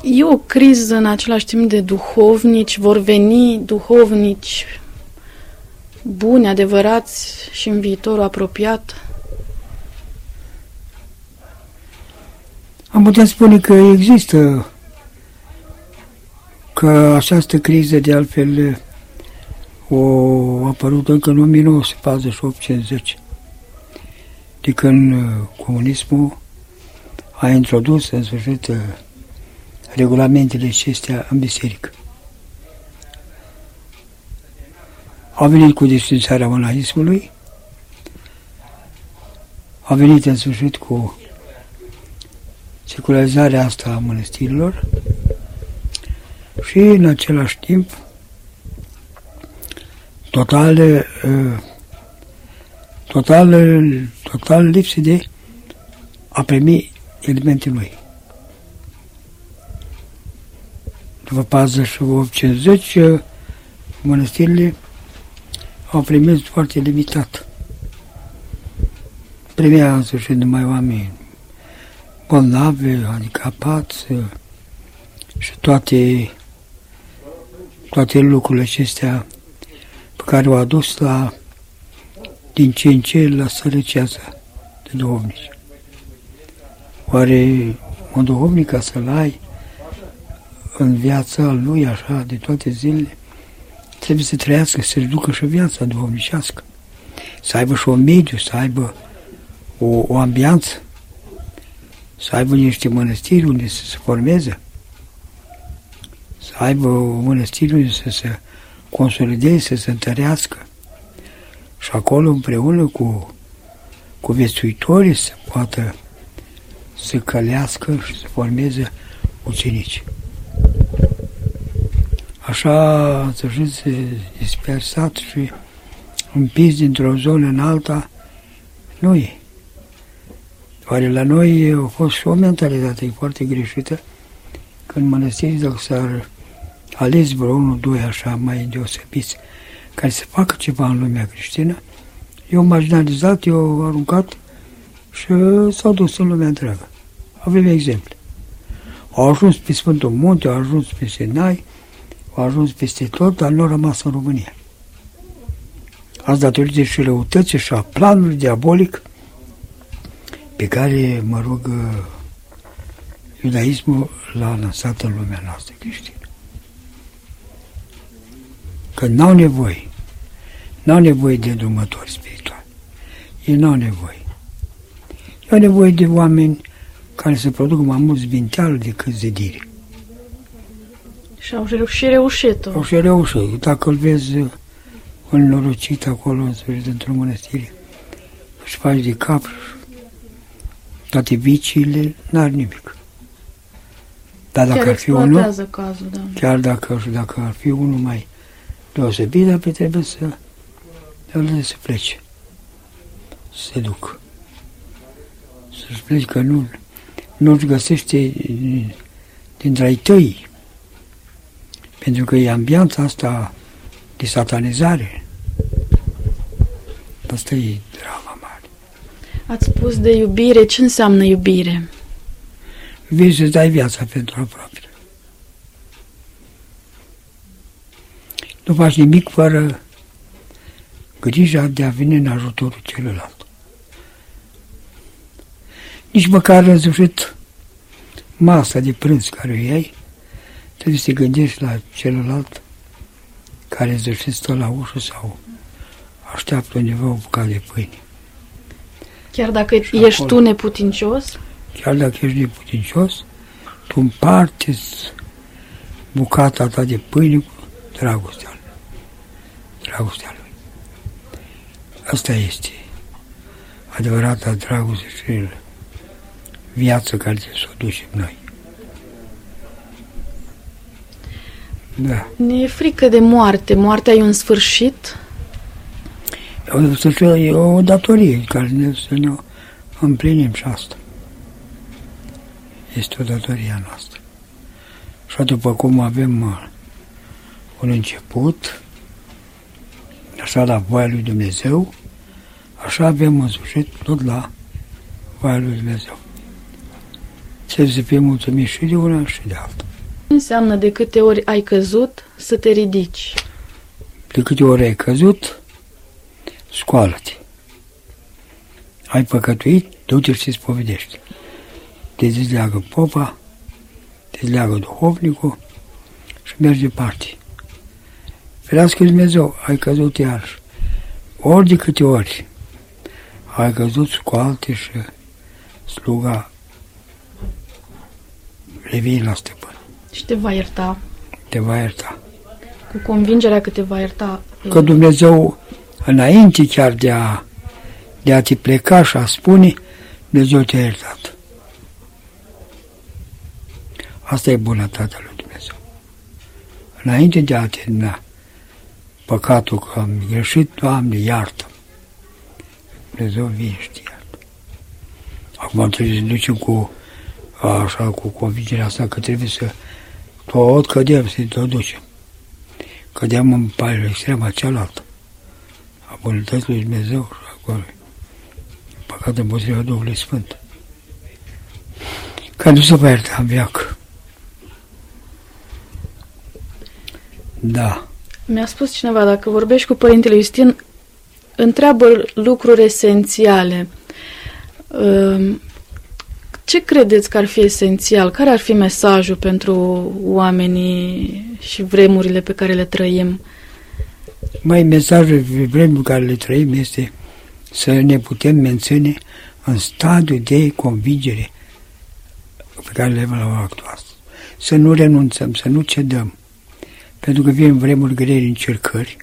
E 0.04 0.24
o 0.24 0.38
criză 0.38 0.96
în 0.96 1.06
același 1.06 1.46
timp 1.46 1.70
de 1.70 1.82
duhovnici, 1.82 2.78
vor 2.78 2.98
veni 2.98 3.62
duhovnici 3.66 4.66
buni, 6.02 6.48
adevărați 6.48 7.50
și 7.52 7.70
în 7.70 7.80
viitorul 7.80 8.22
apropiat? 8.22 9.03
Am 12.94 13.04
putea 13.04 13.26
spune 13.26 13.60
că 13.60 13.74
există 13.74 14.66
că 16.74 16.90
această 16.90 17.58
criză 17.58 18.00
de 18.00 18.14
altfel 18.14 18.82
o 19.90 20.66
apărut 20.66 21.08
încă 21.08 21.30
în 21.30 21.64
1948-50, 23.00 23.20
de 24.62 24.72
când 24.72 25.26
comunismul 25.66 26.38
a 27.32 27.50
introdus 27.50 28.10
în 28.10 28.24
sfârșit 28.24 28.68
uh, 28.68 28.76
regulamentele 29.96 30.66
acestea 30.66 31.28
în 31.30 31.40
biserică. 31.40 31.90
A 35.34 35.48
venit 35.48 35.76
cu 35.76 35.86
desfințarea 35.86 36.48
monahismului, 36.48 37.32
a 39.82 39.96
venit 39.96 40.26
în 40.26 40.36
sfârșit 40.36 40.76
cu 40.76 41.18
secularizarea 42.84 43.66
asta 43.66 43.90
a 43.90 43.98
mănăstirilor 43.98 44.84
și 46.64 46.78
în 46.78 47.06
același 47.06 47.60
timp 47.60 47.98
total, 50.30 50.78
uh, 50.78 51.58
total, 53.08 53.50
total 54.24 54.66
lipsă 54.66 55.00
de 55.00 55.28
a 56.28 56.44
primi 56.44 56.92
elemente 57.22 57.70
noi. 57.70 57.98
După 61.24 61.68
48-50, 63.20 63.22
mănăstirile 64.02 64.76
au 65.92 66.02
primit 66.02 66.46
foarte 66.46 66.80
limitat. 66.80 67.48
Primea 69.56 69.96
în 69.96 70.04
sfârșit 70.04 70.36
numai 70.36 70.66
oameni 70.66 71.23
bolnavi, 72.34 73.04
handicapați 73.04 74.06
și 75.38 75.58
toate, 75.60 76.32
toate 77.90 78.20
lucrurile 78.20 78.64
acestea 78.64 79.26
pe 80.16 80.24
care 80.26 80.48
au 80.48 80.54
adus 80.54 80.98
la 80.98 81.34
din 82.54 82.72
ce 82.72 82.88
în 82.88 83.02
ce 83.02 83.28
la 83.28 83.48
sărăceața 83.48 84.20
de 84.84 84.90
duhovnici. 84.94 85.50
Oare 87.06 87.76
un 88.14 88.24
duhovnic 88.24 88.68
ca 88.68 88.80
să-l 88.80 89.08
ai 89.08 89.40
în 90.78 90.96
viața 90.96 91.52
lui 91.52 91.86
așa 91.86 92.24
de 92.28 92.36
toate 92.36 92.70
zilele, 92.70 93.18
trebuie 94.00 94.26
să 94.26 94.36
trăiască, 94.36 94.82
să-și 94.82 95.06
ducă 95.06 95.32
și 95.32 95.46
viața 95.46 95.86
duhovnicească, 95.86 96.64
să 97.42 97.58
aibă 97.58 97.76
și 97.76 97.90
un 97.90 98.04
mediu, 98.04 98.38
să 98.38 98.56
aibă 98.56 98.94
o, 99.78 99.86
o 100.08 100.18
ambianță, 100.18 100.72
să 102.24 102.36
aibă 102.36 102.56
niște 102.56 102.88
mănăstiri 102.88 103.46
unde 103.46 103.68
să 103.68 103.86
se 103.86 103.98
formeze, 104.04 104.60
să 106.42 106.54
aibă 106.58 106.88
o 106.88 107.20
mănăstire 107.20 107.76
unde 107.76 107.90
să 107.90 108.10
se 108.10 108.40
consolideze, 108.90 109.60
să 109.60 109.76
se 109.76 109.92
întărească 109.92 110.58
și 111.80 111.90
acolo 111.94 112.30
împreună 112.30 112.86
cu, 112.86 113.34
cu 114.20 114.32
viețuitorii 114.32 115.14
să 115.14 115.32
poată 115.52 115.96
să 116.98 117.18
călească 117.18 117.98
și 118.06 118.20
să 118.20 118.28
formeze 118.28 118.92
ucenici. 119.44 120.04
Așa, 122.40 123.32
să 123.36 123.48
știți, 123.48 123.84
dispersat 124.40 125.16
și 125.16 125.52
împins 126.34 126.76
dintr-o 126.76 127.16
zonă 127.16 127.48
în 127.48 127.60
alta, 127.60 128.10
nu 129.00 129.16
e. 129.16 129.38
Oare 130.90 131.12
la 131.12 131.24
noi 131.24 131.72
a 131.72 131.88
fost 131.88 132.16
și 132.16 132.28
o 132.28 132.34
mentalitate 132.34 133.14
foarte 133.18 133.46
greșită 133.46 134.00
când 134.86 135.10
mănăstirii, 135.10 135.60
dacă 135.60 135.78
s-ar 135.80 136.30
ales 136.96 137.32
vreo 137.32 137.54
unul, 137.54 137.80
doi 137.80 138.00
așa 138.00 138.40
mai 138.44 138.68
deosebiți, 138.72 139.38
care 139.94 140.12
să 140.12 140.26
facă 140.30 140.56
ceva 140.58 140.88
în 140.88 141.00
lumea 141.00 141.26
creștină, 141.26 141.78
eu 142.50 142.64
marginalizat, 142.64 143.46
eu 143.46 143.86
aruncat 143.86 144.38
și 145.12 145.26
s-au 145.72 145.94
dus 145.94 146.18
în 146.18 146.28
lumea 146.28 146.48
întreagă. 146.48 146.88
Avem 147.38 147.68
exemple. 147.68 148.16
Au 149.12 149.30
ajuns 149.30 149.58
pe 149.58 149.74
Sfântul 149.74 150.10
Munte, 150.10 150.48
au 150.48 150.58
ajuns 150.58 150.88
pe 151.00 151.08
Sinai, 151.08 151.64
au 152.34 152.44
ajuns 152.44 152.72
peste 152.72 153.06
tot, 153.06 153.38
dar 153.38 153.52
nu 153.52 153.62
au 153.62 153.68
rămas 153.68 154.04
în 154.04 154.12
România. 154.12 154.54
Azi 156.24 156.40
datorită 156.40 156.82
și 156.82 157.02
răutății 157.02 157.58
și 157.58 157.74
a 157.74 157.82
planului 157.82 158.36
diabolic 158.36 159.02
pe 160.56 160.68
care, 160.68 161.24
mă 161.26 161.42
rog, 161.42 161.70
iudaismul 163.42 164.10
l-a 164.34 164.58
lansat 164.62 165.02
în 165.02 165.14
lumea 165.18 165.42
noastră 165.46 165.74
creștină. 165.80 166.18
Că 168.94 169.06
n-au 169.06 169.34
nevoie, 169.34 169.88
n-au 170.84 171.00
nevoie 171.00 171.38
de 171.38 171.52
drumători 171.52 172.12
spirituali. 172.12 172.64
Ei 173.46 173.56
n-au 173.56 173.74
nevoie. 173.74 174.22
Ei 175.42 175.50
au 175.50 175.58
nevoie 175.58 175.92
de 175.92 176.06
oameni 176.06 176.62
care 177.16 177.36
să 177.36 177.52
producă 177.52 177.82
mai 177.82 177.98
mult 177.98 178.20
zbinteală 178.20 178.76
decât 178.76 179.14
zidire. 179.14 179.68
Și 181.40 181.56
au 181.56 181.66
și 181.86 182.06
reușit-o. 182.06 182.70
Au 182.70 182.84
și 182.84 183.00
reușit. 183.00 183.60
Dacă 183.60 183.90
îl 183.90 183.96
vezi 183.96 184.36
un 185.30 185.48
norocit 185.48 186.08
acolo, 186.08 186.44
în 186.44 186.54
sfârșit, 186.54 186.86
într-o 186.86 187.14
mănăstire, 187.14 187.74
își 188.64 188.78
faci 188.78 189.00
de 189.00 189.12
cap 189.12 189.44
toate 191.14 191.36
viciile, 191.36 192.16
n-ar 192.30 192.50
nimic. 192.50 192.98
Dar 194.52 194.68
dacă 194.68 194.80
chiar 194.80 194.88
ar 194.88 194.96
fi 194.96 195.10
unul, 195.10 195.68
cazul, 195.70 196.08
da. 196.12 196.22
chiar 196.34 196.60
dacă, 196.60 197.04
dacă 197.12 197.40
ar 197.40 197.52
fi 197.52 197.70
unul 197.70 198.00
mai 198.00 198.28
deosebit, 198.94 199.48
dar 199.48 199.58
trebuie 199.58 200.04
să 200.04 200.38
îl 201.32 201.62
să 201.62 201.76
plece, 201.82 202.22
să 203.56 203.72
se 203.74 203.80
ducă. 203.80 204.20
Să-și 205.70 206.04
plece 206.04 206.26
că 206.26 206.42
nu, 206.42 206.70
nu-și 207.38 207.66
găsește 207.66 208.34
dintre 209.58 209.86
ai 209.86 209.96
tăi. 209.96 210.48
Pentru 212.00 212.26
că 212.26 212.36
e 212.36 212.52
ambianța 212.52 213.04
asta 213.04 213.54
de 214.18 214.26
satanizare. 214.26 215.26
Asta 217.34 217.56
e 217.56 217.78
drama 217.92 217.92
mare. 217.92 217.93
Ați 219.54 219.66
spus 219.66 220.00
de 220.00 220.12
iubire. 220.12 220.66
Ce 220.66 220.82
înseamnă 220.82 221.24
iubire? 221.24 221.90
Vii 223.08 223.34
să 223.34 223.44
dai 223.44 223.70
viața 223.70 224.06
pentru 224.14 224.36
aproape. 224.40 224.80
Nu 228.66 228.74
faci 228.74 228.96
nimic 228.96 229.30
fără 229.30 229.82
grija 231.20 231.68
de 231.68 231.84
a 231.84 231.90
veni 231.90 232.16
în 232.16 232.28
ajutorul 232.28 232.80
celălalt 232.84 233.44
nici 236.14 236.28
măcar 236.28 236.64
în 236.64 236.80
sfârșit 236.80 237.36
masa 238.38 238.80
de 238.80 238.94
prânz 238.94 239.30
care 239.30 239.52
o 239.52 239.56
iei, 239.56 239.94
trebuie 240.76 241.00
să 241.00 241.06
te 241.06 241.14
gândești 241.14 241.62
la 241.62 241.80
celălalt 241.94 242.62
care 243.68 243.92
îți 243.94 244.32
stă 244.32 244.54
la 244.54 244.68
ușă 244.68 245.00
sau 245.00 245.38
așteaptă 246.34 246.78
undeva 246.78 247.06
o 247.06 247.14
bucată 247.14 247.48
de 247.48 247.62
pâine. 247.74 248.03
Chiar 249.34 249.52
dacă 249.52 249.76
și 249.80 250.06
ești 250.06 250.22
acolo, 250.22 250.40
tu 250.40 250.46
neputincios? 250.46 251.40
Chiar 251.82 251.94
dacă 251.94 252.18
ești 252.22 252.40
neputincios, 252.40 253.26
tu 253.88 254.00
împarți 254.00 255.14
bucata 256.12 256.68
ta 256.68 256.84
de 256.84 257.00
pâine 257.10 257.38
cu 257.38 257.68
dragostea 257.98 258.50
lui. 258.52 258.72
Dragostea 259.82 260.36
lui. 260.38 260.52
Asta 262.06 262.34
este 262.34 262.70
adevărata 263.88 264.52
dragoste 264.52 265.06
și 265.08 265.48
viață 266.74 267.18
care 267.18 267.38
să 267.38 267.68
o 267.70 267.74
ducem 267.78 268.08
noi. 268.12 268.38
Da. 271.96 272.28
Ne 272.36 272.62
e 272.62 272.68
frică 272.68 273.08
de 273.08 273.20
moarte. 273.20 273.74
Moartea 273.74 274.14
e 274.14 274.22
un 274.22 274.32
sfârșit? 274.32 275.18
E 276.68 276.72
o, 276.72 276.96
sfârșit, 276.96 277.22
e 277.22 277.52
o 277.52 277.82
datorie 277.82 278.44
care 278.44 278.68
ne, 278.68 278.94
să 279.08 279.14
ne 279.14 279.36
împlinim 280.00 280.54
și 280.54 280.64
asta. 280.64 280.96
Este 282.98 283.16
o 283.20 283.24
datorie 283.24 283.74
a 283.76 283.82
noastră. 283.88 284.20
Și 285.28 285.44
după 285.44 285.74
cum 285.74 286.00
avem 286.00 286.42
uh, 286.42 286.68
un 287.82 287.90
început, 287.90 288.82
așa 290.42 290.64
la 290.64 290.78
voia 290.78 291.08
lui 291.08 291.22
Dumnezeu, 291.22 291.94
așa 292.86 293.06
avem 293.06 293.40
un 293.40 293.48
sfârșit 293.48 293.88
tot 294.04 294.26
la 294.26 294.50
voia 295.40 295.58
lui 295.58 295.76
Dumnezeu. 295.76 296.18
Trebuie 297.66 297.96
să 297.96 298.02
fie 298.02 298.20
mulțumit 298.20 298.68
și 298.68 298.86
de 298.86 298.96
una 298.96 299.26
și 299.26 299.40
de 299.48 299.54
alta. 299.54 299.86
Ce 300.28 300.34
înseamnă 300.34 300.76
de 300.76 300.92
câte 300.92 301.22
ori 301.22 301.46
ai 301.46 301.62
căzut 301.62 302.24
să 302.36 302.58
te 302.58 302.70
ridici? 302.70 303.34
De 304.28 304.42
câte 304.42 304.64
ori 304.64 304.84
ai 304.84 304.96
căzut, 304.96 305.62
scoală-te. 306.74 307.32
Ai 309.08 309.24
păcătuit, 309.24 309.86
du-te 310.06 310.32
și 310.34 310.52
spovedește. 310.52 311.20
Te 312.16 312.28
dezleagă 312.28 312.84
popa, 312.90 313.38
te 314.30 314.38
dezleagă 314.42 314.76
duhovnicul 314.76 315.58
și 316.44 316.54
mergi 316.58 316.82
departe. 316.82 317.26
Ferească 318.62 319.04
Dumnezeu, 319.04 319.56
ai 319.68 319.78
căzut 319.78 320.18
iarăși. 320.18 320.62
Ori 321.40 321.68
de 321.68 321.76
câte 321.76 322.04
ori 322.04 322.46
ai 323.56 323.74
căzut, 323.74 324.10
scoalte 324.10 324.74
și 324.74 324.90
sluga 325.86 326.50
revii 328.82 329.24
la 329.24 329.34
stăpân. 329.34 329.76
Și 330.12 330.26
te 330.26 330.36
va 330.36 330.52
ierta 330.54 330.98
Te 331.50 331.60
va 331.60 331.78
ierta. 331.78 332.18
cu 332.92 332.98
convingerea 333.06 333.62
că 333.62 333.70
te 333.70 333.82
va 333.82 334.00
ierta. 334.00 334.42
Că 334.70 334.82
Dumnezeu, 334.82 335.58
înainte 336.06 336.68
chiar 336.68 336.92
de 336.92 337.12
a, 337.12 337.44
de 338.24 338.34
a 338.34 338.42
te 338.42 338.56
pleca 338.56 339.04
și 339.04 339.18
a 339.18 339.26
spune, 339.26 339.74
Dumnezeu 340.30 340.64
te-a 340.64 340.80
iertat. 340.80 341.36
Asta 344.22 344.52
e 344.52 344.56
bunătatea 344.56 345.20
lui 345.22 345.36
Dumnezeu. 345.36 345.76
Înainte 347.04 347.42
de 347.42 347.56
a 347.56 347.68
termina 347.68 348.22
păcatul 349.26 349.80
că 349.80 350.00
am 350.00 350.10
greșit, 350.30 350.72
Doamne, 350.76 351.18
iartă 351.18 351.66
Dumnezeu 353.16 353.46
vine 353.46 353.78
și 353.80 353.90
te 353.90 354.02
iartă. 354.10 354.38
Acum 355.58 355.90
trebuie 355.90 356.16
să 356.16 356.22
ne 356.22 356.28
ducem 356.28 356.56
cu 356.56 356.92
așa, 357.62 358.04
cu 358.04 358.28
convingerea 358.28 358.86
asta 358.86 359.08
că 359.08 359.20
trebuie 359.20 359.48
să 359.48 359.72
tot 360.46 360.86
cădem, 360.86 361.28
să 361.28 361.42
tot 361.50 361.70
ducem. 361.70 362.02
Cădem 363.12 363.54
în 363.54 363.68
partea 363.68 364.06
extrema 364.10 364.50
cealaltă 364.50 365.02
a 365.02 365.13
bunătății 366.24 366.74
lui 366.74 366.82
Dumnezeu 366.82 367.30
și 367.32 367.50
acolo. 367.62 367.84
Păcat 369.06 369.38
împotriva 369.38 369.82
Duhului 369.82 370.16
Sfânt. 370.16 370.58
Că 372.56 372.70
nu 372.70 372.82
se 372.82 372.96
va 372.96 373.10
ierta 373.10 373.36
în 373.40 373.46
viață. 373.46 373.98
Da. 377.60 378.08
Mi-a 378.46 378.66
spus 378.66 378.92
cineva, 378.92 379.26
dacă 379.26 379.50
vorbești 379.50 379.88
cu 379.88 379.94
Părintele 379.94 380.36
Iustin, 380.36 380.76
întreabă 381.56 382.24
lucruri 382.34 382.84
esențiale. 382.84 383.88
Ehm, 385.02 385.62
Ce 386.66 386.84
credeți 386.84 387.30
că 387.30 387.38
ar 387.38 387.46
fi 387.46 387.60
esențial? 387.60 388.32
Care 388.32 388.50
ar 388.50 388.60
fi 388.60 388.74
mesajul 388.74 389.36
pentru 389.36 389.76
oamenii 390.24 391.58
și 391.60 391.84
vremurile 391.84 392.42
pe 392.42 392.54
care 392.54 392.74
le 392.74 392.86
trăim? 392.86 393.42
Mai 394.66 394.84
mesajul 394.84 395.40
vremii 395.70 396.04
care 396.04 396.26
le 396.26 396.36
trăim 396.36 396.74
este 396.74 397.12
să 397.72 397.92
ne 397.92 398.20
putem 398.20 398.56
menține 398.56 399.14
în 399.64 399.78
stadiul 399.78 400.40
de 400.40 400.70
convingere 400.70 401.52
pe 402.76 402.90
care 402.94 403.14
le 403.14 403.22
avem 403.22 403.38
la 403.38 403.46
ora 403.46 403.58
actuală. 403.60 404.00
Să 404.60 404.76
nu 404.76 404.94
renunțăm, 404.94 405.54
să 405.54 405.70
nu 405.70 405.82
cedăm, 405.82 406.34
pentru 407.20 407.44
că 407.44 407.50
vin 407.50 407.78
vremuri 407.78 408.14
grele 408.14 408.46
încercări 408.46 409.18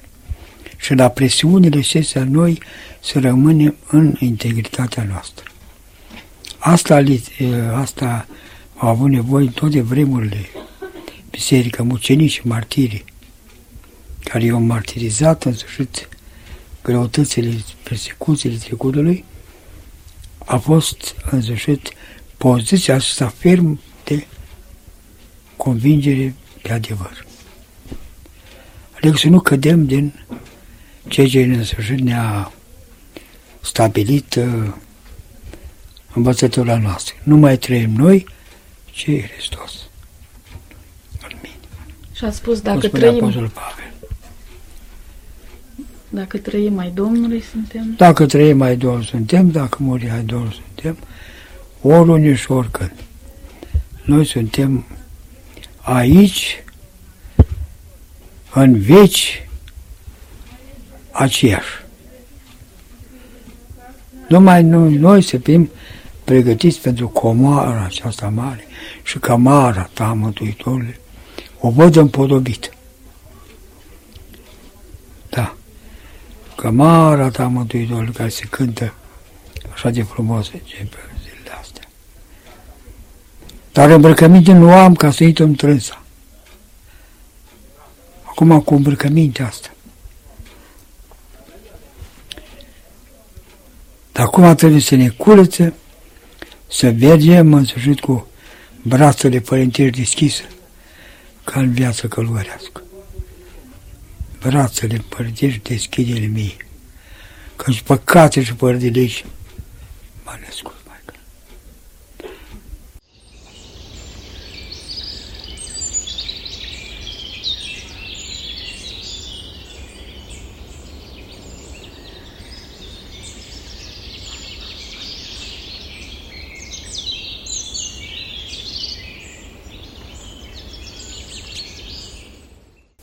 și 0.76 0.94
la 0.94 1.08
presiunile 1.08 1.78
acestea 1.78 2.24
noi 2.24 2.62
să 3.00 3.18
rămânem 3.18 3.76
în 3.90 4.14
integritatea 4.18 5.06
noastră. 5.08 5.44
Asta, 6.58 6.98
li- 6.98 7.24
asta 7.74 8.26
au 8.76 8.88
avut 8.88 9.10
nevoie 9.10 9.46
în 9.46 9.52
toate 9.52 9.80
vremurile 9.80 10.46
biserică, 11.30 11.82
mucenii 11.82 12.28
și 12.28 12.46
martirii, 12.46 13.04
care 14.24 14.44
i-au 14.44 14.60
martirizat 14.60 15.44
în 15.44 15.54
sfârșit 15.54 16.08
greutățile, 16.82 17.64
persecuțiile 17.82 18.56
trecutului, 18.56 19.24
a 20.38 20.56
fost 20.56 21.14
în 21.30 21.42
sfârșit 21.42 21.92
poziția 22.36 22.94
asta 22.94 23.28
ferm 23.28 23.80
de 24.04 24.26
convingere 25.56 26.34
pe 26.62 26.72
adevăr. 26.72 27.26
Adică 28.96 29.16
să 29.16 29.28
nu 29.28 29.40
cădem 29.40 29.86
din 29.86 30.12
ceea 31.08 31.28
ce 31.28 31.42
în 31.42 31.64
sfârșit 31.64 32.00
ne-a 32.00 32.52
stabilit 33.60 34.34
uh, 34.34 34.72
învățătura 36.14 36.78
noastră. 36.78 37.14
Nu 37.22 37.36
mai 37.36 37.58
trăim 37.58 37.90
noi, 37.90 38.26
ci 38.90 39.04
Hristos. 39.04 39.72
În 41.22 41.36
mine. 41.42 41.54
Și 42.12 42.24
a 42.24 42.30
spus, 42.30 42.54
Cum 42.60 42.72
dacă 42.72 42.86
spunea 42.86 43.06
trăim, 43.06 43.22
Apostolul 43.22 43.48
Pavel. 43.48 43.89
Dacă 46.10 46.38
trăim 46.38 46.74
mai 46.74 46.90
Domnului, 46.94 47.40
suntem... 47.40 47.94
Dacă 47.96 48.26
trăim 48.26 48.56
mai 48.56 48.76
Domnul 48.76 49.02
suntem, 49.02 49.50
dacă 49.50 49.78
murim 49.80 50.08
mai 50.08 50.22
Domnul 50.22 50.52
suntem, 50.52 50.96
oriunde 51.82 52.34
și 52.34 52.50
oricând. 52.50 52.92
Noi 54.04 54.24
suntem 54.26 54.84
aici, 55.76 56.64
în 58.54 58.80
veci, 58.80 59.48
aceiași. 61.10 61.84
Numai 64.28 64.62
noi, 64.62 64.94
noi 64.94 65.22
să 65.22 65.38
fim 65.38 65.70
pregătiți 66.24 66.80
pentru 66.80 67.08
comoara 67.08 67.84
aceasta 67.84 68.28
mare 68.28 68.64
și 69.02 69.18
camara 69.18 69.90
ta, 69.92 70.12
Mântuitorule, 70.12 71.00
o 71.60 71.70
văd 71.70 71.96
împodobit. 71.96 72.70
Cămara 76.60 77.30
ta, 77.30 77.46
Mântuitorule, 77.46 78.10
care 78.10 78.28
se 78.28 78.46
cântă 78.46 78.94
așa 79.72 79.90
de 79.90 80.02
frumos 80.02 80.50
începe 80.52 80.96
zilele 81.22 81.58
astea. 81.60 81.88
Dar 83.72 83.90
îmbrăcăminte 83.90 84.52
nu 84.52 84.72
am 84.72 84.94
ca 84.94 85.10
să 85.10 85.24
intru 85.24 85.44
în 85.44 85.54
trânsa. 85.54 86.02
Acum 88.22 88.60
cu 88.60 88.74
îmbrăcămintea 88.74 89.46
asta. 89.46 89.68
Dar 94.12 94.24
acum 94.24 94.54
trebuie 94.54 94.80
să 94.80 94.94
ne 94.94 95.08
curăță, 95.08 95.74
să 96.68 96.94
mergem 96.98 97.54
în 97.54 97.64
sfârșit 97.64 98.00
cu 98.00 98.26
brațele 98.82 99.40
părintești 99.40 99.98
deschise, 99.98 100.48
ca 101.44 101.60
în 101.60 101.72
viață 101.72 102.06
călugărească. 102.06 102.82
Brațele 104.40 105.04
părintești 105.08 105.68
deschide-le 105.68 106.26
mie, 106.26 106.56
că 107.56 107.70
și 107.70 107.82
păcate 107.82 108.42
și 108.42 108.54
părdelegi 108.54 109.24
m-a 110.24 110.38
născut. 110.44 110.79